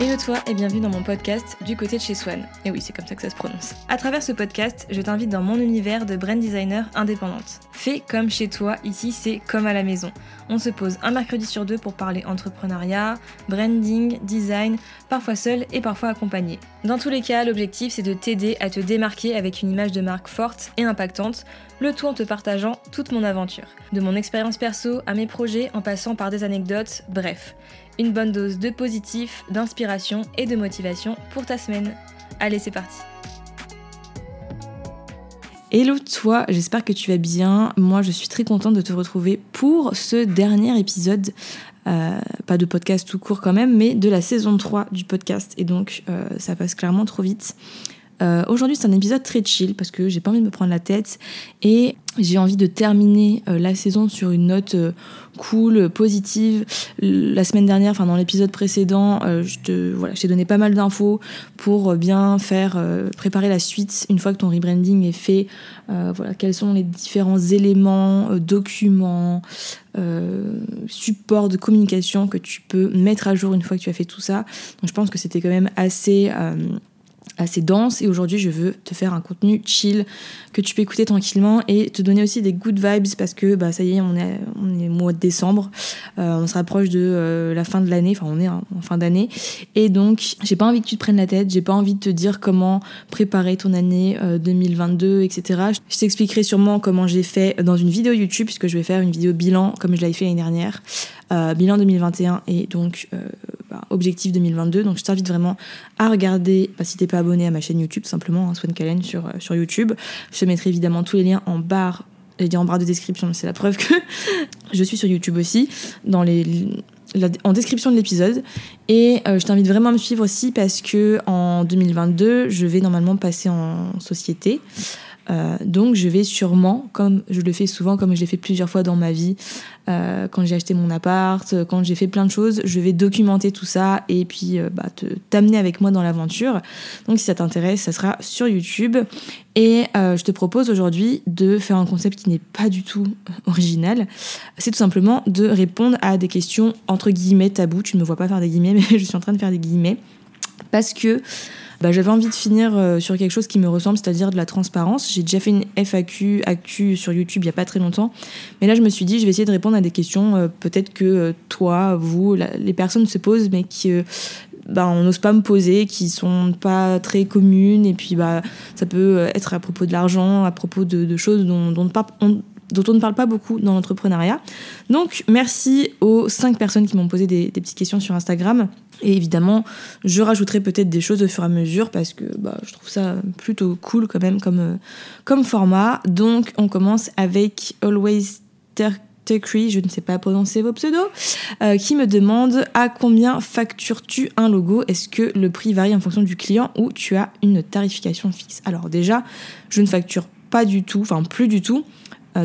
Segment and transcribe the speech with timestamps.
[0.00, 2.46] Hello toi et bienvenue dans mon podcast Du côté de chez Swan.
[2.64, 3.74] Et oui, c'est comme ça que ça se prononce.
[3.88, 7.58] À travers ce podcast, je t'invite dans mon univers de brand designer indépendante.
[7.72, 10.12] Fais comme chez toi, ici c'est comme à la maison.
[10.48, 13.14] On se pose un mercredi sur deux pour parler entrepreneuriat,
[13.48, 14.76] branding, design,
[15.08, 16.60] parfois seul et parfois accompagné.
[16.84, 20.00] Dans tous les cas, l'objectif c'est de t'aider à te démarquer avec une image de
[20.00, 21.44] marque forte et impactante,
[21.80, 23.66] le tout en te partageant toute mon aventure.
[23.92, 27.56] De mon expérience perso à mes projets en passant par des anecdotes, bref
[27.98, 31.94] une bonne dose de positif, d'inspiration et de motivation pour ta semaine.
[32.40, 32.98] Allez, c'est parti
[35.70, 37.74] Hello toi, j'espère que tu vas bien.
[37.76, 41.30] Moi, je suis très contente de te retrouver pour ce dernier épisode.
[41.86, 45.52] Euh, pas de podcast tout court quand même, mais de la saison 3 du podcast.
[45.58, 47.54] Et donc, euh, ça passe clairement trop vite.
[48.22, 50.70] Euh, aujourd'hui, c'est un épisode très chill parce que j'ai pas envie de me prendre
[50.70, 51.18] la tête
[51.62, 54.92] et j'ai envie de terminer euh, la saison sur une note euh,
[55.36, 56.64] cool, positive.
[57.00, 59.58] La semaine dernière, enfin dans l'épisode précédent, je
[60.20, 61.20] t'ai donné pas mal d'infos
[61.56, 62.76] pour bien faire
[63.16, 65.46] préparer la suite une fois que ton rebranding est fait.
[65.86, 69.42] voilà, quels sont les différents éléments, documents,
[70.88, 74.04] supports de communication que tu peux mettre à jour une fois que tu as fait
[74.04, 74.38] tout ça.
[74.38, 76.32] Donc je pense que c'était quand même assez
[77.38, 78.02] assez dense.
[78.02, 80.04] Et aujourd'hui je veux te faire un contenu chill
[80.52, 83.72] que tu peux écouter tranquillement et te donner aussi des good vibes parce que bah
[83.72, 85.70] ça y est on est on est mois de décembre.
[86.18, 88.14] Euh, on se rapproche de euh, la fin de l'année.
[88.16, 89.28] Enfin on est en, fin d'année.
[89.74, 91.50] Et donc j'ai pas envie que tu te prennes la tête.
[91.50, 92.80] J'ai pas envie de te dire comment
[93.10, 98.12] préparer ton année 2022 euh, etc je t'expliquerai sûrement comment j'ai fait dans une vidéo
[98.12, 100.82] YouTube puisque je vais faire une vidéo bilan comme je l'avais fait l'année dernière.
[101.30, 103.08] Bilan 2021 et donc
[103.70, 104.82] bah, objectif 2022.
[104.82, 105.56] Donc je t'invite vraiment
[105.98, 109.26] à regarder, bah, si t'es pas à ma chaîne YouTube, simplement, hein, Swan Calen sur,
[109.26, 109.92] euh, sur YouTube.
[110.32, 112.04] Je te mettrai évidemment tous les liens en barre,
[112.38, 113.94] j'ai dit en barre de description, c'est la preuve que
[114.72, 115.68] je suis sur YouTube aussi,
[116.04, 116.68] dans les,
[117.44, 118.42] en description de l'épisode.
[118.88, 122.80] Et euh, je t'invite vraiment à me suivre aussi parce que en 2022, je vais
[122.80, 124.60] normalement passer en société.
[125.30, 128.70] Euh, donc je vais sûrement, comme je le fais souvent, comme je l'ai fait plusieurs
[128.70, 129.36] fois dans ma vie,
[129.88, 133.52] euh, quand j'ai acheté mon appart, quand j'ai fait plein de choses, je vais documenter
[133.52, 134.86] tout ça et puis euh, bah,
[135.30, 136.60] t'amener avec moi dans l'aventure.
[137.06, 138.96] Donc si ça t'intéresse, ça sera sur YouTube.
[139.60, 143.06] Et je te propose aujourd'hui de faire un concept qui n'est pas du tout
[143.46, 144.06] original.
[144.56, 147.82] C'est tout simplement de répondre à des questions entre guillemets tabous.
[147.82, 149.50] Tu ne me vois pas faire des guillemets, mais je suis en train de faire
[149.50, 149.96] des guillemets.
[150.70, 151.22] Parce que
[151.80, 154.46] bah, j'avais envie de finir euh, sur quelque chose qui me ressemble, c'est-à-dire de la
[154.46, 155.12] transparence.
[155.12, 158.12] J'ai déjà fait une FAQ actu sur YouTube il n'y a pas très longtemps,
[158.60, 160.48] mais là je me suis dit je vais essayer de répondre à des questions euh,
[160.48, 163.92] peut-être que euh, toi, vous, les personnes se posent, mais qui
[164.68, 168.42] bah, on n'ose pas me poser, qui sont pas très communes, et puis bah
[168.74, 171.90] ça peut être à propos de l'argent, à propos de, choses dont, dont,
[172.20, 172.42] on,
[172.72, 174.40] dont on ne parle pas beaucoup dans l'entrepreneuriat.
[174.90, 178.68] Donc merci aux cinq personnes qui m'ont posé des, petites questions sur Instagram.
[179.02, 179.64] Et évidemment,
[180.04, 182.88] je rajouterai peut-être des choses au fur et à mesure parce que bah, je trouve
[182.88, 184.74] ça plutôt cool quand même comme, euh,
[185.24, 186.00] comme format.
[186.06, 188.40] Donc on commence avec Always
[189.28, 191.08] Techree, je ne sais pas prononcer vos pseudos,
[191.62, 194.84] euh, qui me demande à combien factures-tu un logo?
[194.88, 198.62] Est-ce que le prix varie en fonction du client ou tu as une tarification fixe?
[198.64, 199.24] Alors déjà,
[199.68, 201.84] je ne facture pas du tout, enfin plus du tout,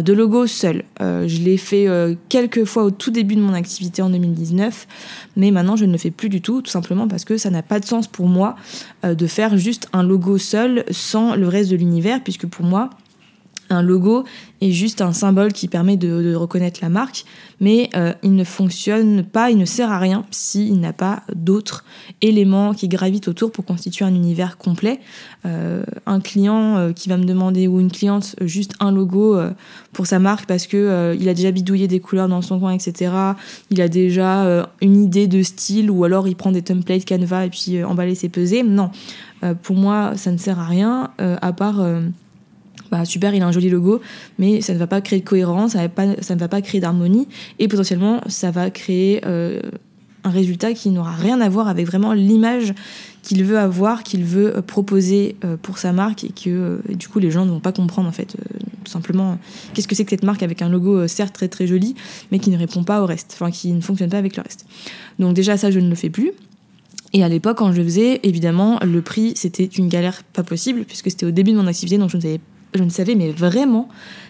[0.01, 0.83] de logo seul.
[1.01, 4.87] Euh, je l'ai fait euh, quelques fois au tout début de mon activité en 2019,
[5.35, 7.61] mais maintenant je ne le fais plus du tout, tout simplement parce que ça n'a
[7.61, 8.55] pas de sens pour moi
[9.03, 12.89] de faire juste un logo seul sans le reste de l'univers, puisque pour moi,
[13.69, 14.23] un logo
[14.61, 17.25] est juste un symbole qui permet de, reconnaître la marque,
[17.59, 21.83] mais euh, il ne fonctionne pas, il ne sert à rien s'il n'a pas d'autres
[22.21, 24.99] éléments qui gravitent autour pour constituer un univers complet.
[25.45, 29.37] Euh, un client euh, qui va me demander ou une cliente juste un logo
[29.91, 33.11] pour sa marque parce que il a déjà bidouillé des couleurs dans son coin, etc.
[33.69, 37.49] Il a déjà une idée de style ou alors il prend des templates Canva et
[37.49, 38.63] puis emballer ses pesées.
[38.63, 38.91] Non,
[39.61, 41.81] pour moi ça ne sert à rien à part
[42.93, 44.01] bah, super, il a un joli logo,
[44.37, 47.67] mais ça ne va pas créer de cohérence, ça, ne va pas créer d'harmonie, et
[47.67, 49.59] potentiellement, ça va créer euh,
[50.23, 52.75] un résultat qui n'aura rien à voir avec vraiment l'image
[53.23, 57.17] qu'il veut avoir, qu'il veut euh, proposer euh, pour sa marque, et que du coup,
[57.17, 58.37] les gens ne vont pas comprendre, en fait,
[58.83, 59.39] tout simplement,
[59.73, 61.95] qu'est-ce que c'est que cette marque avec un logo, certes très très joli,
[62.31, 64.67] mais qui ne répond pas au reste, enfin, qui ne fonctionne pas avec le reste.
[65.17, 66.31] Donc déjà, ça, je ne le fais plus.
[67.13, 70.83] Et à l'époque, quand je le faisais, évidemment, le prix, c'était une galère pas possible,
[70.85, 72.39] puisque c'était au début de mon activité, donc je ne savais
[72.73, 73.89] je ne savais mais vraiment,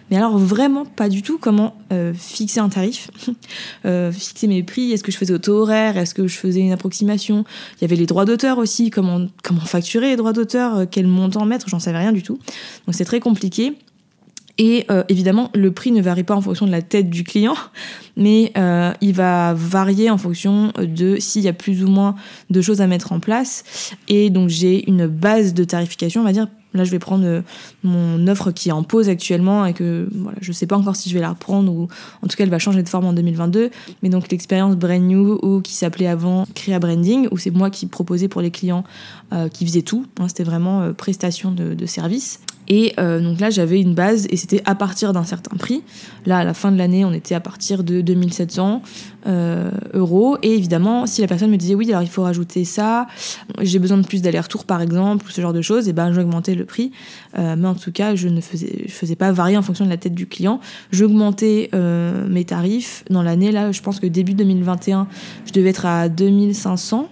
[0.09, 3.09] mais alors vraiment pas du tout comment euh, fixer un tarif,
[3.85, 6.71] euh, fixer mes prix, est-ce que je faisais auto horaire, est-ce que je faisais une
[6.71, 7.45] approximation?
[7.77, 11.07] Il y avait les droits d'auteur aussi, comment, comment facturer les droits d'auteur, euh, quel
[11.07, 12.37] montant mettre, j'en savais rien du tout.
[12.85, 13.73] Donc c'est très compliqué.
[14.59, 17.55] Et évidemment, le prix ne varie pas en fonction de la tête du client,
[18.17, 18.53] mais
[19.01, 22.13] il va varier en fonction de s'il y a plus ou moins
[22.51, 23.95] de choses à mettre en place.
[24.09, 26.49] Et donc j'ai une base de tarification, on va dire.
[26.73, 27.41] Là, je vais prendre euh,
[27.83, 30.09] mon offre qui est en pause actuellement et que
[30.41, 31.87] je sais pas encore si je vais la reprendre ou
[32.21, 33.69] en tout cas elle va changer de forme en 2022.
[34.01, 37.85] Mais donc l'expérience Brand New ou qui s'appelait avant Crea Branding, où c'est moi qui
[37.85, 38.83] proposais pour les clients
[39.51, 40.05] qui faisaient tout.
[40.27, 42.39] C'était vraiment prestation de, de service.
[42.67, 45.83] Et euh, donc là, j'avais une base et c'était à partir d'un certain prix.
[46.25, 48.81] Là, à la fin de l'année, on était à partir de 2700
[49.25, 50.37] euh, euros.
[50.41, 53.07] Et évidemment, si la personne me disait oui, alors il faut rajouter ça,
[53.61, 56.55] j'ai besoin de plus d'aller-retour par exemple, ou ce genre de choses, et ben j'augmentais
[56.55, 56.91] le prix.
[57.37, 59.97] Euh, mais en tout cas, je ne faisais, faisais pas varier en fonction de la
[59.97, 60.59] tête du client.
[60.91, 63.03] J'augmentais mes tarifs.
[63.09, 65.07] Dans l'année, là, je pense que début 2021,
[65.45, 67.09] je devais être à 2500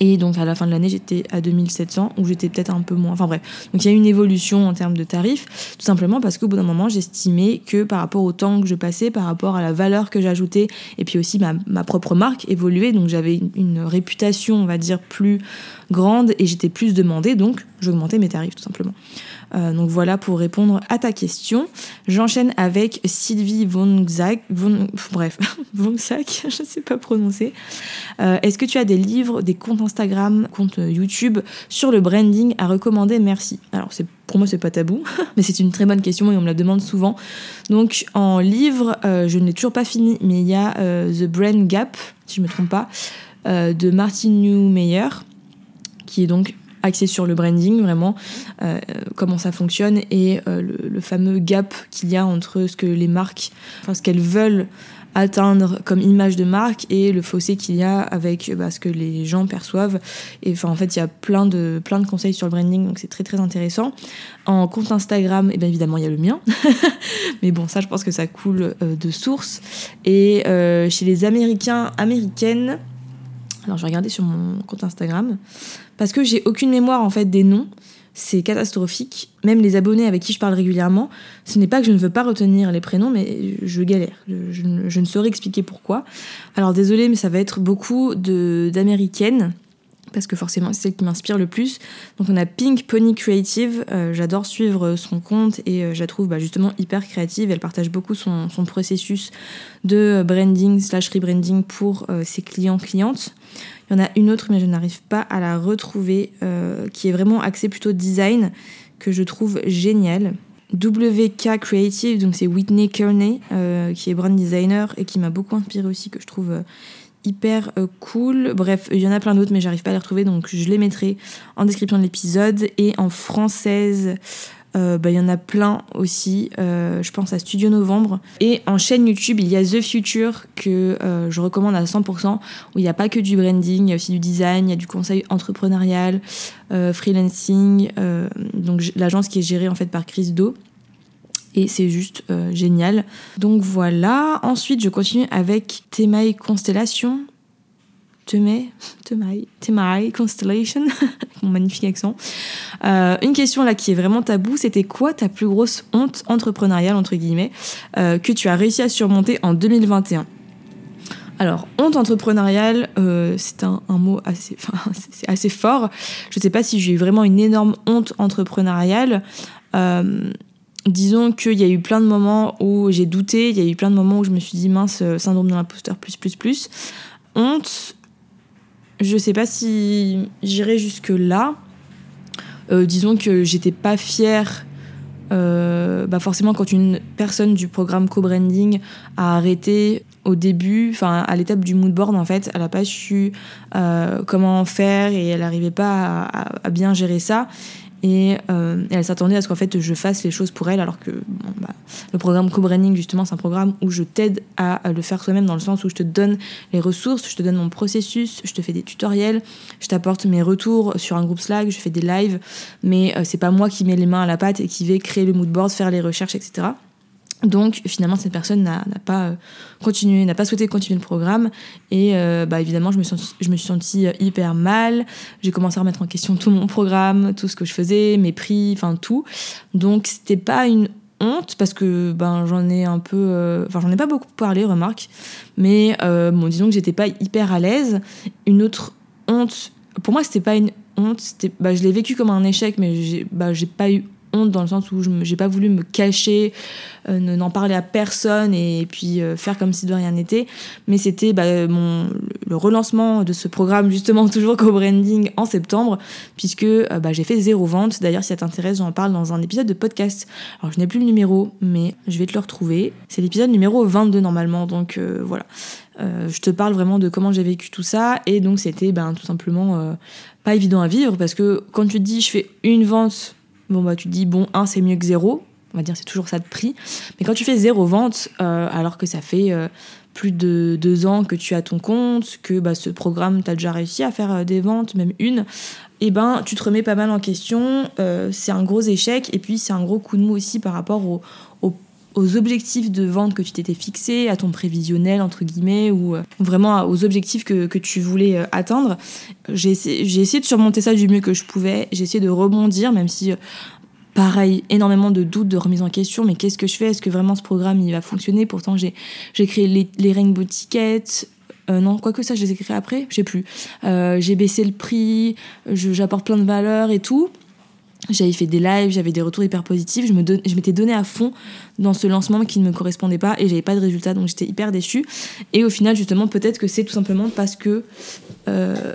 [0.00, 2.94] et donc à la fin de l'année, j'étais à 2700 ou j'étais peut-être un peu
[2.94, 3.12] moins.
[3.12, 3.68] Enfin bref.
[3.72, 6.56] Donc il y a une évolution en termes de tarifs, tout simplement parce qu'au bout
[6.56, 9.72] d'un moment, j'estimais que par rapport au temps que je passais, par rapport à la
[9.72, 10.68] valeur que j'ajoutais,
[10.98, 12.92] et puis aussi ma, propre marque évoluait.
[12.92, 15.38] Donc j'avais une, réputation, on va dire, plus
[15.90, 17.34] grande et j'étais plus demandée.
[17.34, 18.94] Donc j'augmentais mes tarifs tout simplement.
[19.54, 21.68] Euh, donc voilà pour répondre à ta question.
[22.06, 24.04] J'enchaîne avec Sylvie von
[25.12, 25.38] bref,
[25.74, 27.52] von Zag, je ne sais pas prononcer.
[28.20, 31.38] Euh, Est-ce que tu as des livres, des comptes Instagram, comptes YouTube
[31.68, 33.18] sur le branding à recommander?
[33.18, 33.60] Merci.
[33.72, 35.02] Alors c'est pour moi, c'est pas tabou,
[35.36, 37.16] mais c'est une très bonne question et on me la demande souvent.
[37.70, 41.12] Donc, en livre, euh, je ne l'ai toujours pas fini, mais il y a euh,
[41.12, 41.96] The Brand Gap,
[42.26, 42.88] si je me trompe pas,
[43.46, 45.08] euh, de Martin Newmeyer,
[46.08, 48.14] qui est donc axé sur le branding, vraiment,
[48.62, 48.78] euh,
[49.14, 53.08] comment ça fonctionne et euh, le, fameux gap qu'il y a entre ce que les
[53.08, 53.50] marques,
[53.82, 54.66] enfin ce qu'elles veulent
[55.14, 58.88] atteindre comme image de marque et le fossé qu'il y a avec bah, ce que
[58.88, 59.98] les gens perçoivent.
[60.42, 62.86] Et enfin, en fait, il y a plein de, plein de conseils sur le branding,
[62.86, 63.92] donc c'est très très intéressant.
[64.46, 66.40] En compte Instagram, et eh bien évidemment, il y a le mien.
[67.42, 69.60] Mais bon, ça, je pense que ça coule euh, de source.
[70.04, 70.42] Et
[70.90, 72.78] chez les Américains, Américaines,
[73.64, 75.36] alors je vais regarder sur mon compte Instagram,
[75.98, 77.68] parce que j'ai aucune mémoire en fait des noms
[78.18, 79.30] c'est catastrophique.
[79.44, 81.08] Même les abonnés avec qui je parle régulièrement,
[81.44, 84.16] ce n'est pas que je ne veux pas retenir les prénoms, mais je galère.
[84.26, 86.04] Je, ne saurais expliquer pourquoi.
[86.56, 89.52] Alors désolé, mais ça va être beaucoup d'américaines
[90.12, 91.78] parce que forcément c'est celle qui m'inspire le plus.
[92.18, 96.06] Donc on a Pink Pony Creative, euh, j'adore suivre son compte et euh, je la
[96.06, 99.30] trouve bah, justement hyper créative, elle partage beaucoup son, son processus
[99.84, 103.34] de branding slash rebranding pour euh, ses clients-clientes.
[103.90, 107.08] Il y en a une autre mais je n'arrive pas à la retrouver euh, qui
[107.08, 108.50] est vraiment axée plutôt design
[108.98, 110.34] que je trouve géniale.
[110.74, 115.56] WK Creative, donc c'est Whitney Kearney euh, qui est brand designer et qui m'a beaucoup
[115.56, 116.62] inspiré aussi, que je trouve euh,
[117.24, 118.52] hyper cool.
[118.54, 120.68] Bref, il y en a plein d'autres, mais j'arrive pas à les retrouver, donc je
[120.68, 121.16] les mettrai
[121.56, 122.66] en description de l'épisode.
[122.76, 124.16] Et en française,
[124.78, 126.50] euh, bah, il y en a plein aussi.
[126.58, 128.20] Euh, je pense à Studio Novembre.
[128.40, 132.36] Et en chaîne YouTube, il y a The Future que euh, je recommande à 100%,
[132.36, 134.70] où il n'y a pas que du branding, il y a aussi du design, il
[134.70, 136.20] y a du conseil entrepreneurial,
[136.70, 137.90] freelancing.
[138.52, 140.54] donc l'agence qui est gérée en fait par Chris Do
[141.54, 142.22] et c'est juste
[142.52, 143.04] génial.
[143.38, 144.38] Donc voilà.
[144.42, 147.20] Ensuite, je continue avec Temai Constellation.
[148.28, 148.68] Temai,
[149.60, 150.84] Temai, Constellation,
[151.42, 152.14] mon magnifique accent.
[152.84, 156.94] Euh, une question là qui est vraiment tabou, c'était quoi ta plus grosse honte entrepreneuriale
[156.94, 157.50] entre guillemets
[157.96, 160.26] euh, que tu as réussi à surmonter en 2021
[161.40, 165.88] alors, honte entrepreneuriale, euh, c'est un, un, mot assez, enfin, c'est assez fort.
[166.30, 169.22] Je ne sais pas si j'ai eu vraiment une énorme honte entrepreneuriale.
[169.76, 170.32] Euh,
[170.84, 173.76] disons qu'il y a eu plein de moments où j'ai douté, il y a eu
[173.76, 176.70] plein de moments où je me suis dit mince, syndrome de l'imposteur plus plus plus.
[177.36, 177.94] Honte,
[179.00, 181.54] je sais pas si j'irai jusque là.
[182.70, 184.66] Euh, disons que j'étais pas fière.
[185.30, 188.80] Euh, bah forcément, quand une personne du programme co-branding
[189.16, 192.84] a arrêté au début, enfin à l'étape du mood board en fait, elle a pas
[192.84, 193.32] su
[193.74, 196.28] euh, comment faire et elle n'arrivait pas
[196.62, 197.48] à, bien gérer ça.
[198.02, 200.98] Et, euh, elle s'attendait à ce qu'en fait je fasse les choses pour elle alors
[200.98, 201.74] que bon, bah,
[202.12, 205.46] le programme co-branding justement c'est un programme où je t'aide à, à, le faire soi-même
[205.46, 206.38] dans le sens où je te donne
[206.72, 209.42] les ressources, je te donne mon processus, je te fais des tutoriels,
[209.80, 212.38] je t'apporte mes retours sur un groupe Slack, je fais des lives,
[212.82, 214.98] mais euh, c'est pas moi qui mets les mains à la pâte et qui vais
[214.98, 216.68] créer le mood board, faire les recherches, etc.
[217.44, 219.36] Donc finalement cette personne n'a pas
[219.82, 221.50] continué, n'a pas souhaité continuer le programme
[221.92, 225.06] et euh, bah, évidemment je me, suis, je me suis sentie hyper mal.
[225.42, 228.32] J'ai commencé à remettre en question tout mon programme, tout ce que je faisais, mes
[228.32, 229.24] prix, enfin tout.
[229.72, 230.88] Donc c'était pas une
[231.20, 234.64] honte parce que ben j'en ai un peu, euh, enfin j'en ai pas beaucoup parlé,
[234.64, 235.08] remarque,
[235.56, 238.00] mais euh, bon disons que j'étais pas hyper à l'aise.
[238.46, 238.94] Une autre
[239.28, 241.22] honte, pour moi c'était pas une honte,
[241.60, 244.66] bah, je l'ai vécu comme un échec, mais j'ai bah, pas eu honte dans le
[244.66, 246.52] sens où je j'ai pas voulu me cacher,
[247.08, 250.46] euh, n'en parler à personne et puis euh, faire comme si de rien n'était.
[250.86, 252.08] Mais c'était bah, mon,
[252.46, 255.98] le relancement de ce programme, justement, toujours co-branding en septembre,
[256.36, 258.00] puisque euh, bah, j'ai fait zéro vente.
[258.02, 260.28] D'ailleurs, si ça t'intéresse, j'en parle dans un épisode de podcast.
[260.60, 262.92] Alors, je n'ai plus le numéro, mais je vais te le retrouver.
[263.08, 265.46] C'est l'épisode numéro 22 normalement, donc voilà.
[265.98, 269.26] je te parle vraiment de comment j'ai vécu tout ça, et donc c'était ben, tout
[269.26, 269.96] simplement
[270.44, 273.34] pas évident à vivre parce que quand tu te dis je fais une vente
[273.70, 275.42] bon bah tu te dis bon un c'est mieux que zéro.
[275.74, 276.74] On va dire c'est toujours ça de prix.
[277.18, 279.68] Mais quand tu fais zéro vente euh, alors que ça fait euh,
[280.14, 283.72] plus de deux ans que tu as ton compte que bah, ce programme t'as déjà
[283.72, 285.44] réussi à faire euh, des ventes même une
[286.00, 287.90] et eh ben tu te remets pas mal en question.
[288.30, 289.34] C'est un gros échec.
[289.34, 291.74] Et puis c'est un gros coup de mou aussi par rapport au,
[292.18, 296.22] aux objectifs de vente que tu t'étais fixé, à ton prévisionnel, entre guillemets, ou euh,
[296.40, 298.98] vraiment aux objectifs que, que tu voulais euh, atteindre.
[299.48, 301.86] J'ai essayé, de surmonter ça du mieux que je pouvais.
[301.92, 303.36] J'ai essayé de rebondir, même si, euh,
[304.14, 306.24] pareil, énormément de doutes, de remise en question.
[306.24, 306.86] Mais qu'est-ce que je fais?
[306.86, 308.46] Est-ce que vraiment ce programme il va fonctionner?
[308.46, 311.28] Pourtant, j'ai créé les, les rainbow tickets.
[311.70, 313.44] Euh, non, quoique ça, je les ai créés après, je sais plus.
[313.84, 315.36] j'ai baissé le prix,
[315.72, 317.30] j'apporte plein de valeurs et tout.
[318.10, 320.06] J'avais fait des lives, j'avais des retours hyper positifs.
[320.06, 321.32] Je, m'étais donné à fond
[321.78, 324.46] dans ce lancement qui ne me correspondait pas et j'avais pas de résultat, donc j'étais
[324.46, 325.04] hyper déçue.
[325.52, 327.84] Et au final, justement, peut-être que c'est tout simplement parce que,
[328.48, 328.94] euh,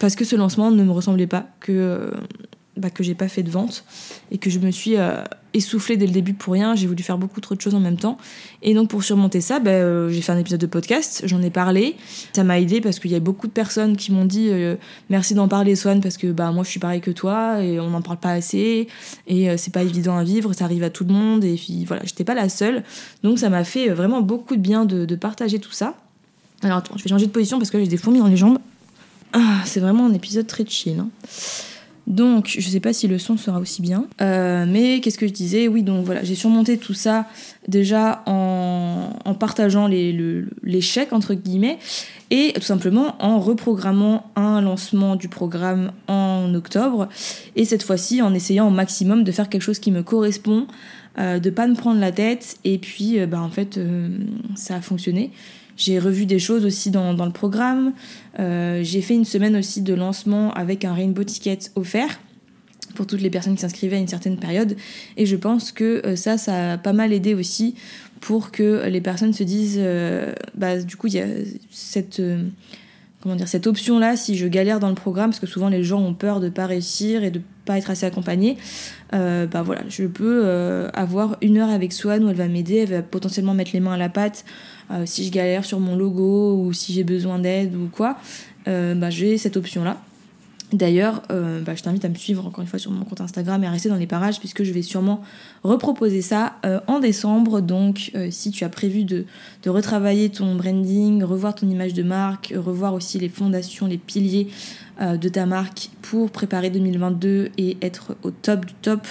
[0.00, 2.10] parce que ce lancement ne me ressemblait pas, que, euh,
[2.76, 3.84] bah, que j'ai pas fait de vente
[4.32, 6.74] et que je me suis euh, essoufflée dès le début pour rien.
[6.74, 8.18] J'ai voulu faire beaucoup trop de choses en même temps.
[8.62, 11.50] Et donc pour surmonter ça, bah, euh, j'ai fait un épisode de podcast, j'en ai
[11.50, 11.94] parlé.
[12.32, 14.74] Ça m'a aidé parce qu'il y a beaucoup de personnes qui m'ont dit euh,
[15.08, 17.90] merci d'en parler Swan parce que bah, moi je suis pareil que toi et on
[17.90, 18.88] n'en parle pas assez
[19.28, 22.02] et c'est pas évident à vivre, ça arrive à tout le monde et puis voilà,
[22.04, 22.82] j'étais pas la seule.
[23.22, 25.94] Donc ça m'a fait vraiment beaucoup de bien de, de, partager tout ça.
[26.62, 28.58] Alors attends, je vais changer de position parce que j'ai des fourmis dans les jambes.
[29.32, 30.98] Ah, c'est vraiment un épisode très chill.
[30.98, 31.08] Hein.
[32.06, 34.06] Donc, je sais pas si le son sera aussi bien.
[34.20, 35.68] Euh, mais qu'est-ce que je disais?
[35.68, 37.26] Oui, donc voilà, j'ai surmonté tout ça
[37.66, 41.78] déjà en, partageant l'échec, entre guillemets,
[42.30, 47.08] et tout simplement en reprogrammant un lancement du programme en octobre,
[47.56, 50.66] et cette fois-ci en essayant au maximum de faire quelque chose qui me correspond,
[51.18, 53.80] euh, de pas me prendre la tête, et puis, euh, bah, en fait,
[54.56, 55.30] ça a fonctionné.
[55.76, 57.92] J'ai revu des choses aussi dans, le programme.
[58.38, 62.20] Euh, j'ai fait une semaine aussi de lancement avec un Rainbow Ticket offert
[62.94, 64.76] pour toutes les personnes qui s'inscrivaient à une certaine période.
[65.16, 67.74] Et je pense que euh, ça, ça a pas mal aidé aussi
[68.20, 71.26] pour que les personnes se disent, euh, bah, du coup, il y a
[71.70, 72.22] cette,
[73.20, 76.00] comment dire, cette option-là, si je galère dans le programme, parce que souvent les gens
[76.00, 78.56] ont peur de pas réussir et de pas être assez accompagnés,
[79.12, 83.02] bah voilà, je peux avoir une heure avec Swan où elle va m'aider, elle va
[83.02, 84.44] potentiellement mettre les mains à la pâte
[84.90, 88.16] euh, si je galère sur mon logo ou si j'ai besoin d'aide ou quoi,
[88.68, 90.00] euh, bah, j'ai cette option-là.
[90.72, 93.62] D'ailleurs, euh, bah, je t'invite à me suivre encore une fois sur mon compte Instagram
[93.62, 95.22] et à rester dans les parages puisque je vais sûrement
[95.62, 96.56] reproposer ça
[96.88, 97.60] en décembre.
[97.60, 99.24] Donc, si tu as prévu de,
[99.62, 104.48] de, retravailler ton branding, revoir ton image de marque, revoir aussi les fondations, les piliers
[105.00, 109.06] de ta marque pour préparer 2022 et être au top du top,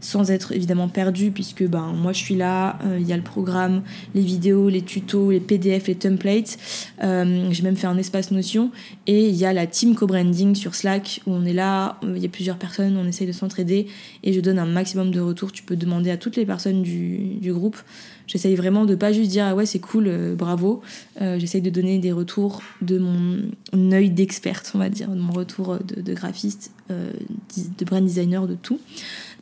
[0.00, 3.22] sans être évidemment perdu puisque ben, moi je suis là, euh, il y a le
[3.22, 3.82] programme,
[4.14, 6.58] les vidéos, les tutos, les PDF, les templates.
[7.02, 8.70] Euh, j'ai même fait un espace Notion
[9.06, 12.22] et il y a la team co-branding sur Slack où on est là, euh, il
[12.22, 13.86] y a plusieurs personnes, on essaye de s'entraider
[14.22, 15.52] et je donne un maximum de retours.
[15.52, 17.76] Tu peux demander à toutes les personnes du, du groupe.
[18.26, 20.82] J'essaye vraiment de pas juste dire ah ouais c'est cool, bravo.
[21.18, 25.78] J'essaye de donner des retours de mon œil d'experte, on va dire, de mon retour
[25.78, 28.80] de, de graphiste, de brand designer, de tout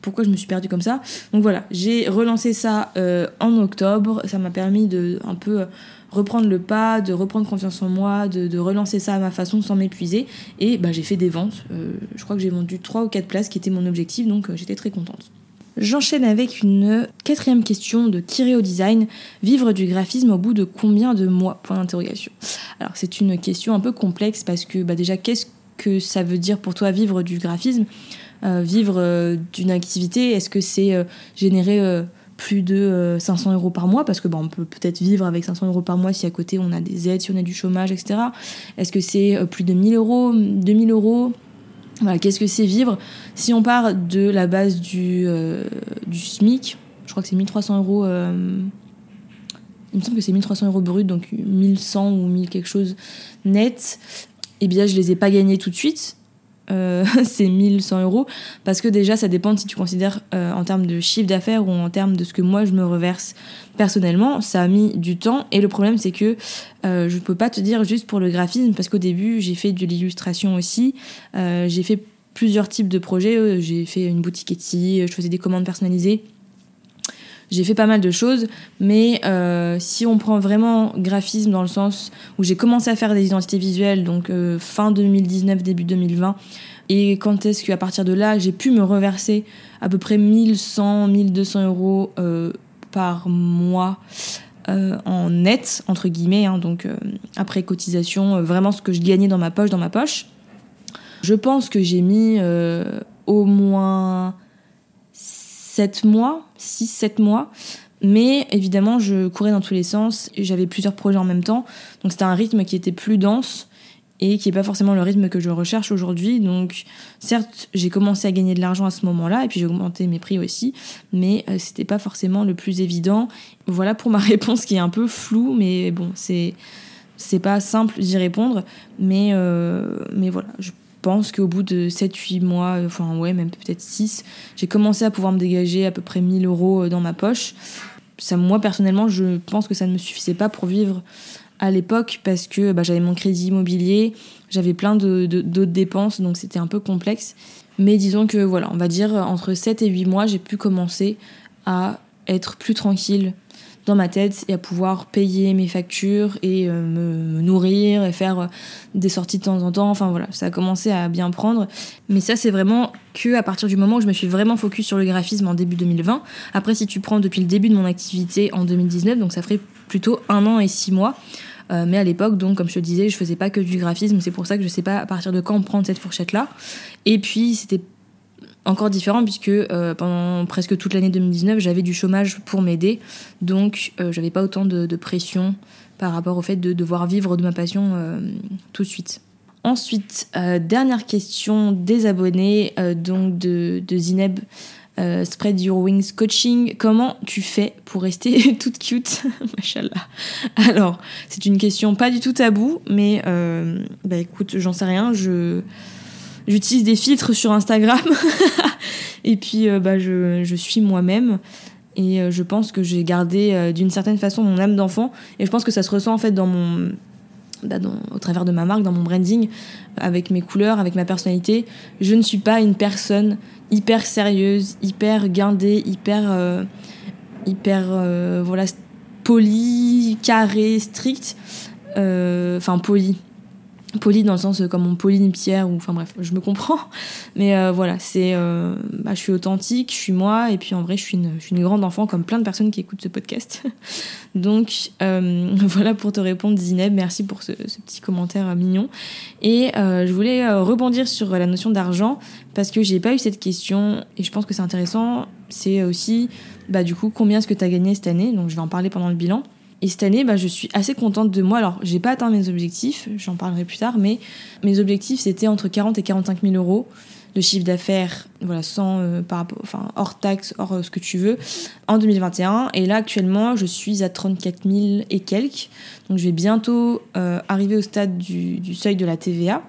[0.01, 1.01] pourquoi je me suis perdue comme ça.
[1.33, 4.21] Donc voilà, j'ai relancé ça euh, en octobre.
[4.25, 5.65] Ça m'a permis de un peu euh,
[6.11, 9.75] reprendre le pas, de reprendre confiance en moi, de, relancer ça à ma façon sans
[9.75, 10.27] m'épuiser.
[10.59, 11.65] Et bah, j'ai fait des ventes.
[11.71, 14.53] Euh, je crois que j'ai vendu 3 ou 4 places qui étaient mon objectif, donc
[14.55, 15.31] j'étais très contente.
[15.77, 19.05] J'enchaîne avec une quatrième question de Kireo Design.
[19.43, 21.59] Vivre du graphisme au bout de combien de mois?
[21.61, 22.31] Point d'interrogation.
[22.79, 25.45] Alors c'est une question un peu complexe parce que bah, déjà qu'est-ce
[25.77, 27.85] que ça veut dire pour toi vivre du graphisme?
[28.43, 31.03] Vivre euh, d'une activité Est-ce que c'est euh,
[31.35, 31.81] générer
[32.37, 34.05] plus de 500 euros par mois?
[34.05, 36.59] Parce que bah, on peut peut-être vivre avec 500 euros par mois si à côté
[36.59, 38.19] on a des aides, si on a du chômage, etc.
[38.77, 41.33] Est-ce que c'est plus de 1000 euros, 2000 euros?
[42.21, 42.99] Qu'est-ce que c'est vivre?
[43.33, 45.25] Si on part de la base du,
[46.05, 46.77] du SMIC,
[47.07, 48.05] je crois que c'est 1300 euros.
[48.05, 52.95] il me semble que c'est 1300 euros brut, donc 1100 ou 1000 quelque chose
[53.45, 53.97] net.
[54.61, 56.17] Eh bien, je les ai pas gagnés tout de suite
[56.69, 58.25] euh, ces 1100 euros.
[58.63, 61.71] Parce que déjà ça dépend si tu considères euh, en termes de chiffre d'affaires ou
[61.71, 63.35] en termes de ce que moi je me reverse
[63.77, 64.41] personnellement.
[64.41, 65.47] Ça a mis du temps.
[65.51, 66.35] Et le problème c'est que
[66.85, 68.73] euh, je ne peux pas te dire juste pour le graphisme.
[68.73, 70.95] Parce qu'au début j'ai fait de l'illustration aussi.
[71.33, 73.61] J'ai fait plusieurs types de projets.
[73.61, 76.23] J'ai fait une boutique Etsy, je faisais des commandes personnalisées.
[77.49, 78.47] J'ai fait pas mal de choses,
[78.81, 83.13] mais euh, si on prend vraiment graphisme dans le sens où j'ai commencé à faire
[83.13, 86.35] des identités visuelles, donc euh, fin 2019, début 2020,
[86.89, 89.45] et quand est-ce qu'à partir de là, j'ai pu me reverser
[89.79, 92.51] à peu près 1100, 1200 euros euh,
[92.91, 93.97] par mois
[95.05, 96.85] en net, entre guillemets, hein, donc
[97.37, 100.25] après cotisation, vraiment ce que je gagnais dans ma poche, dans ma poche.
[101.21, 102.37] Je pense que j'ai mis
[103.27, 104.35] au moins
[105.77, 107.51] 7 mois, 6-7 mois.
[108.01, 111.65] Mais évidemment, je courais dans tous les sens j'avais plusieurs projets en même temps.
[112.01, 113.69] Donc c'était un rythme qui était plus dense
[114.19, 116.39] et qui n'est pas forcément le rythme que je recherche aujourd'hui.
[116.39, 116.85] Donc
[117.19, 120.17] certes, j'ai commencé à gagner de l'argent à ce moment-là et puis j'ai augmenté mes
[120.17, 120.73] prix aussi,
[121.13, 123.27] mais euh, c'était pas forcément le plus évident.
[123.67, 126.55] Voilà pour ma réponse qui est un peu floue, mais bon, c'est
[127.17, 128.63] c'est pas simple d'y répondre,
[128.97, 133.81] mais euh, mais voilà, je pense qu'au bout de 7-8 mois, enfin ouais, même peut-être
[133.81, 134.23] 6,
[134.55, 137.55] j'ai commencé à pouvoir me dégager à peu près 1000 euros euh, dans ma poche.
[138.17, 141.03] Ça, moi, personnellement, je pense que ça ne me suffisait pas pour vivre
[141.59, 144.13] à l'époque parce que bah, j'avais mon crédit immobilier,
[144.49, 147.35] j'avais plein d'autres de, dépenses, donc c'était un peu complexe.
[147.79, 151.17] Mais disons que voilà, on va dire entre 7 et 8 mois, j'ai pu commencer
[151.65, 153.33] à être plus tranquille
[153.87, 158.39] dans ma tête et à pouvoir payer mes factures et euh, me, nourrir et faire
[158.39, 158.47] euh,
[158.93, 159.89] des sorties de temps en temps.
[159.89, 161.67] Enfin voilà, ça a commencé à bien prendre.
[162.09, 164.85] Mais ça, c'est vraiment que à partir du moment où je me suis vraiment focus
[164.85, 166.21] sur le graphisme en début 2020.
[166.53, 169.59] Après, si tu prends depuis le début de mon activité en 2019, donc ça ferait
[169.87, 171.15] plutôt un an et six mois.
[171.71, 174.19] Euh, mais à l'époque, donc, comme je te disais, je faisais pas que du graphisme.
[174.21, 176.47] C'est pour ça que je sais pas à partir de quand prendre cette fourchette-là.
[177.05, 177.81] Et puis, c'était
[178.67, 182.99] encore différent puisque euh, pendant presque toute l'année 2019, j'avais du chômage pour m'aider.
[183.41, 185.55] Donc, euh, j'avais pas autant de, pression
[185.97, 188.19] par rapport au fait de devoir vivre de ma passion euh,
[188.73, 189.21] tout de suite.
[189.63, 194.39] Ensuite, dernière question des abonnés, donc de, de Zineb.
[195.25, 199.23] Spread Your Wings Coaching, comment tu fais pour rester toute cute?
[199.57, 200.07] Machallah.
[200.55, 203.21] Alors, c'est une question pas du tout tabou, mais
[204.05, 205.11] bah écoute, j'en sais rien.
[205.11, 205.61] Je,
[206.47, 207.99] J'utilise des filtres sur Instagram.
[209.25, 211.39] et puis, euh, bah, je, suis moi-même.
[211.97, 215.11] Et euh, je pense que j'ai gardé euh, d'une certaine façon mon âme d'enfant.
[215.39, 216.91] Et je pense que ça se ressent en fait dans mon,
[217.63, 217.77] bah,
[218.11, 219.49] au travers de ma marque, dans mon branding,
[219.97, 221.65] avec mes couleurs, avec ma personnalité.
[221.99, 223.37] Je ne suis pas une personne
[223.69, 226.65] hyper sérieuse, hyper guindée, hyper,
[227.45, 227.87] hyper
[228.43, 228.63] voilà,
[229.25, 231.35] polie, carrée, stricte.
[231.97, 233.17] Enfin, polie
[233.97, 236.39] poli dans le sens euh, comme on polie une pierre ou enfin bref je me
[236.39, 236.79] comprends.
[237.35, 240.81] Mais euh, voilà c'est euh, bah, je suis authentique je suis moi et puis en
[240.81, 243.01] vrai je suis une, je suis une grande enfant comme plein de personnes qui écoutent
[243.01, 243.63] ce podcast.
[244.35, 246.93] Donc voilà pour te répondre Zineb.
[246.93, 248.89] Merci pour ce, petit commentaire mignon.
[249.41, 252.19] Et je voulais rebondir sur la notion d'argent
[252.53, 255.25] parce que j'ai pas eu cette question et je pense que c'est intéressant.
[255.49, 256.29] C'est aussi
[256.69, 258.33] bah du coup combien est-ce que tu as gagné cette année?
[258.33, 259.43] Donc je vais en parler pendant le bilan
[259.81, 261.59] et cette année, bah, je suis assez contente de moi.
[261.59, 264.19] Alors, j'ai pas atteint mes objectifs, j'en parlerai plus tard, mais
[264.63, 266.87] mes objectifs, c'était entre 40 et 45 000 euros
[267.35, 270.99] de chiffre d'affaires, voilà, sans, euh, par rapport, enfin, hors taxe, hors euh, ce que
[270.99, 271.37] tu veux,
[271.87, 272.69] en 2021.
[272.73, 275.69] Et là, actuellement, je suis à 34 000 et quelques.
[276.09, 279.61] Donc, je vais bientôt euh, arriver au stade du seuil de la TVA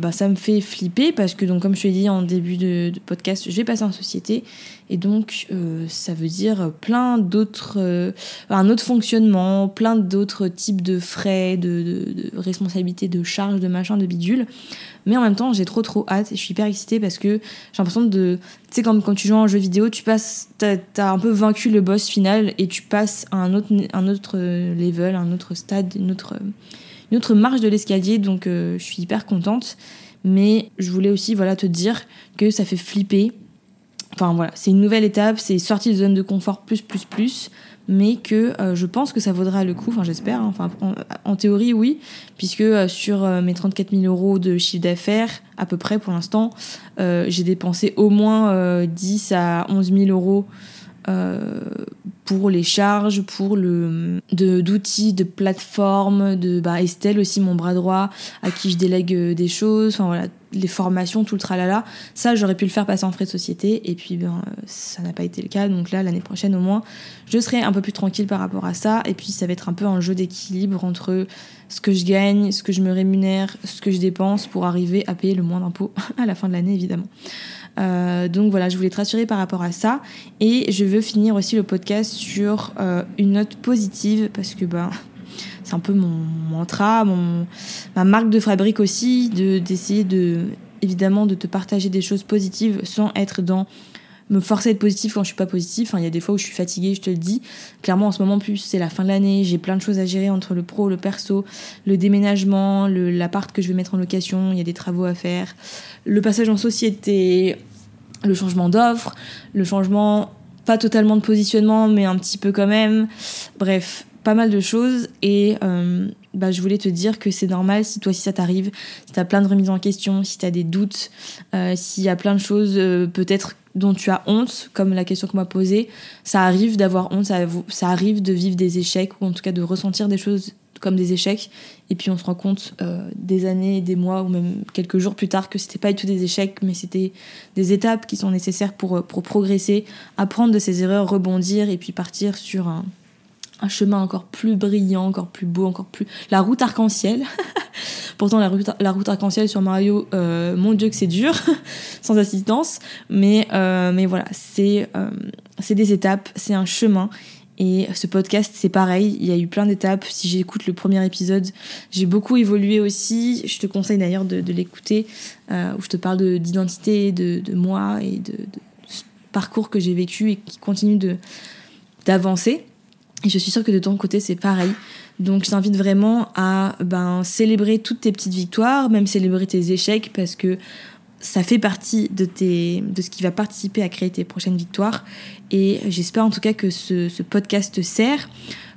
[0.00, 2.56] bah, ça me fait flipper parce que, donc, comme je te l'ai dit en début
[2.56, 4.44] de, podcast, je vais passer en société.
[4.90, 7.78] Et donc, euh, ça veut dire plein d'autres.
[7.78, 8.12] Euh,
[8.48, 14.06] un autre fonctionnement, plein d'autres types de frais, de, responsabilités, de charges, de machin, de
[14.06, 14.46] bidule.
[15.04, 17.40] Mais en même temps, j'ai trop trop hâte et je suis hyper excitée parce que
[17.72, 18.38] j'ai l'impression de.
[18.68, 20.48] Tu sais, quand, quand tu joues un jeu vidéo, tu passes.
[20.58, 24.06] T'as as un peu vaincu le boss final et tu passes à un autre, un
[24.06, 26.36] autre level, un autre stade, une autre
[27.10, 29.76] une autre marche de l'escalier, donc euh, je suis hyper contente.
[30.24, 32.02] Mais je voulais aussi voilà, te dire
[32.36, 33.32] que ça fait flipper.
[34.14, 37.50] Enfin voilà, c'est une nouvelle étape, c'est sortie de zone de confort plus, plus, plus,
[37.86, 40.52] mais que euh, je pense que ça vaudra le coup, enfin j'espère, hein.
[41.24, 42.00] en, théorie oui,
[42.36, 46.50] puisque euh, sur mes 34 000 euros de chiffre d'affaires, à peu près pour l'instant,
[46.98, 50.46] j'ai dépensé au moins 10 à 11 000 euros
[52.28, 58.10] pour les charges, pour le d'outils, de, plateformes, de bah, Estelle aussi mon bras droit
[58.42, 61.86] à qui je délègue euh, des choses, enfin voilà, les formations, tout le tralala.
[62.12, 65.14] Ça, j'aurais pu le faire passer en frais de société et puis ben ça n'a
[65.14, 65.68] pas été le cas.
[65.68, 66.82] Donc là, l'année prochaine au moins,
[67.30, 69.70] je serai un peu plus tranquille par rapport à ça et puis ça va être
[69.70, 71.26] un peu un jeu d'équilibre entre
[71.70, 75.02] ce que je gagne, ce que je me rémunère, ce que je dépense pour arriver
[75.06, 77.06] à payer le moins d'impôts à la fin de l'année évidemment.
[77.78, 80.00] Euh, donc voilà, je voulais te rassurer par rapport à ça.
[80.40, 84.90] Et je veux finir aussi le podcast sur euh, une note positive parce que ben,
[85.64, 87.46] c'est un peu mon mantra, mon,
[87.96, 90.46] ma marque de fabrique aussi, d'essayer de
[90.82, 93.66] évidemment de te partager des choses positives sans être dans
[94.30, 95.88] me forcer à être positif quand je suis pas positif.
[95.88, 97.40] Enfin, il y a des fois où je suis fatiguée, je te le dis.
[97.82, 100.04] Clairement, en ce moment, plus c'est la fin de l'année, j'ai plein de choses à
[100.04, 101.44] gérer entre le pro, le perso,
[101.86, 105.14] le déménagement, l'appart que je vais mettre en location, il y a des travaux à
[105.14, 105.54] faire,
[106.04, 107.56] le passage en société,
[108.24, 109.14] le changement d'offre,
[109.54, 110.32] le changement
[110.68, 113.08] pas totalement de positionnement, mais un petit peu quand même.
[113.58, 117.86] Bref, pas mal de choses et euh, bah, je voulais te dire que c'est normal
[117.86, 118.70] si toi si ça t'arrive,
[119.06, 121.10] si t'as plein de remises en question, si t'as des doutes,
[121.54, 125.06] euh, s'il y a plein de choses euh, peut-être dont tu as honte, comme la
[125.06, 125.88] question qu'on m'a posée,
[126.22, 129.52] ça arrive d'avoir honte, ça, ça, arrive de vivre des échecs ou en tout cas
[129.52, 131.50] de ressentir des choses comme des échecs
[131.90, 132.74] et puis on se rend compte
[133.16, 136.06] des années, des mois ou même quelques jours plus tard que c'était pas du tout
[136.06, 137.12] des échecs mais c'était
[137.56, 139.84] des étapes qui sont nécessaires pour, pour progresser,
[140.16, 142.84] apprendre de ses erreurs, rebondir et puis partir sur un
[143.60, 146.06] un chemin encore plus brillant, encore plus beau, encore plus...
[146.30, 147.24] La route arc-en-ciel.
[148.18, 151.34] Pourtant, la route, la route arc-en-ciel sur Mario, euh, mon dieu que c'est dur,
[152.02, 152.78] sans assistance.
[153.10, 155.10] Mais, euh, mais voilà, c'est euh,
[155.70, 157.10] des étapes, c'est un chemin.
[157.58, 160.04] Et ce podcast, c'est pareil, il y a eu plein d'étapes.
[160.08, 161.46] Si j'écoute le premier épisode,
[161.90, 163.42] j'ai beaucoup évolué aussi.
[163.46, 165.06] Je te conseille d'ailleurs de, l'écouter,
[165.50, 170.30] où je te parle d'identité, de, moi et de, de ce parcours que j'ai vécu
[170.30, 170.98] et qui continue
[172.06, 172.64] d'avancer.
[173.24, 174.70] Et je suis sûre que de ton côté, c'est pareil.
[175.18, 180.12] Donc je t'invite vraiment à ben, célébrer toutes tes petites victoires, même célébrer tes échecs,
[180.14, 180.58] parce que
[181.20, 185.04] ça fait partie de, tes, de ce qui va participer à créer tes prochaines victoires.
[185.50, 188.28] Et j'espère en tout cas que ce, podcast te sert.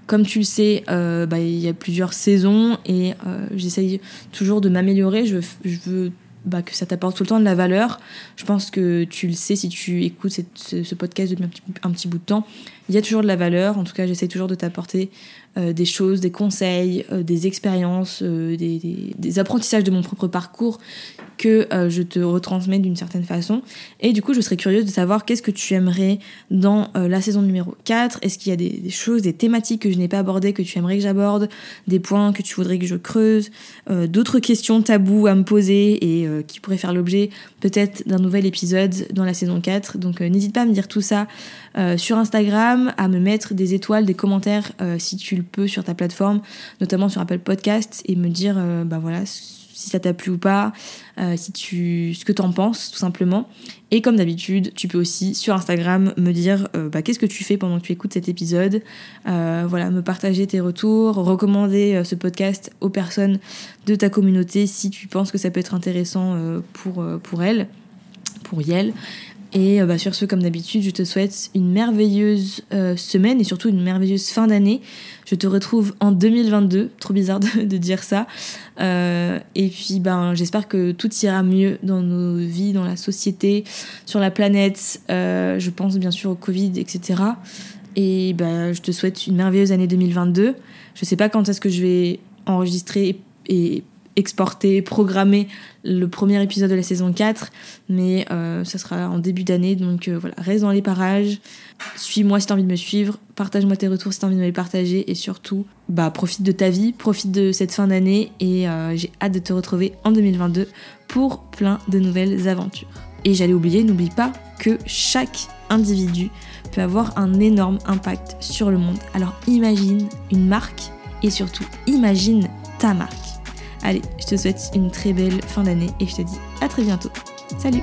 [0.08, 4.01] Comme tu le sais, euh, bah, il y a plusieurs saisons et euh, j'essaye
[4.32, 5.25] toujours de m'améliorer.
[5.25, 5.38] Je,
[5.86, 6.12] veux
[6.43, 7.99] bah, que ça t'apporte tout le temps de la valeur.
[8.36, 12.17] Je pense que tu le sais si tu écoutes ce, podcast depuis un petit, bout
[12.17, 12.47] de temps.
[12.91, 13.77] Il y a toujours de la valeur.
[13.77, 15.12] En tout cas, j'essaie toujours de t'apporter
[15.58, 20.77] euh, des choses, des conseils, euh, des expériences, euh, des, apprentissages de mon propre parcours
[21.38, 23.63] que je te retransmets d'une certaine façon.
[23.99, 26.19] Et du coup, je serais curieuse de savoir qu'est-ce que tu aimerais
[26.51, 28.19] dans la saison numéro 4.
[28.21, 30.62] Est-ce qu'il y a des, des, choses, des thématiques que je n'ai pas abordées, que
[30.62, 31.49] tu aimerais que j'aborde,
[31.88, 33.49] des points que tu voudrais que je creuse,
[33.89, 38.93] d'autres questions taboues à me poser et qui pourraient faire l'objet peut-être d'un nouvel épisode
[39.12, 39.97] dans la saison 4.
[39.97, 41.27] Donc n'hésite pas à me dire tout ça
[41.97, 45.93] sur Instagram, à me mettre des étoiles, des commentaires si tu le peux sur ta
[45.93, 46.41] plateforme,
[46.79, 50.38] notamment sur Apple Podcast, et me dire, euh, bah voilà, si ça t'a plu ou
[50.38, 50.73] pas,
[51.19, 53.49] euh, si tu, ce que tu en penses tout simplement.
[53.89, 57.43] Et comme d'habitude, tu peux aussi sur Instagram me dire euh, bah, qu'est-ce que tu
[57.43, 58.81] fais pendant que tu écoutes cet épisode.
[59.25, 63.39] voilà, me partager tes retours, recommander ce podcast aux personnes
[63.88, 66.36] de ta communauté si tu penses que ça peut être intéressant
[66.73, 67.67] pour, pour elles,
[68.43, 68.93] pour Yel.
[69.53, 73.43] Et euh, bah, sur ce, comme d'habitude, je te souhaite une merveilleuse euh, semaine et
[73.43, 74.81] surtout une merveilleuse fin d'année.
[75.25, 78.27] Je te retrouve en 2022, trop bizarre de, dire ça.
[78.79, 83.65] Euh, et puis, ben, j'espère que tout ira mieux dans nos vies, dans la société,
[84.05, 85.01] sur la planète.
[85.09, 87.21] je pense bien sûr au Covid, etc.
[87.95, 90.55] Et ben, je te souhaite une merveilleuse année 2022.
[90.95, 93.83] Je sais pas quand est-ce que je vais enregistrer et
[94.15, 95.47] exporter, programmer
[95.84, 97.50] le premier épisode de la saison 4,
[97.89, 101.39] mais euh, ça sera en début d'année, donc euh, voilà, reste dans les parages,
[101.95, 104.45] suis-moi si t'as envie de me suivre, partage-moi tes retours si t'as envie de me
[104.45, 108.67] les partager, et surtout, bah profite de ta vie, profite de cette fin d'année, et
[108.67, 110.67] euh, j'ai hâte de te retrouver en 2022
[111.08, 112.89] pour plein de nouvelles aventures.
[113.24, 116.30] Et j'allais oublier, n'oublie pas que chaque individu
[116.71, 118.97] peut avoir un énorme impact sur le monde.
[119.13, 120.84] Alors imagine une marque,
[121.24, 122.47] et surtout imagine
[122.80, 123.30] ta marque.
[123.83, 126.83] Allez, je te souhaite une très belle fin d'année et je te dis à très
[126.83, 127.09] bientôt.
[127.57, 127.81] Salut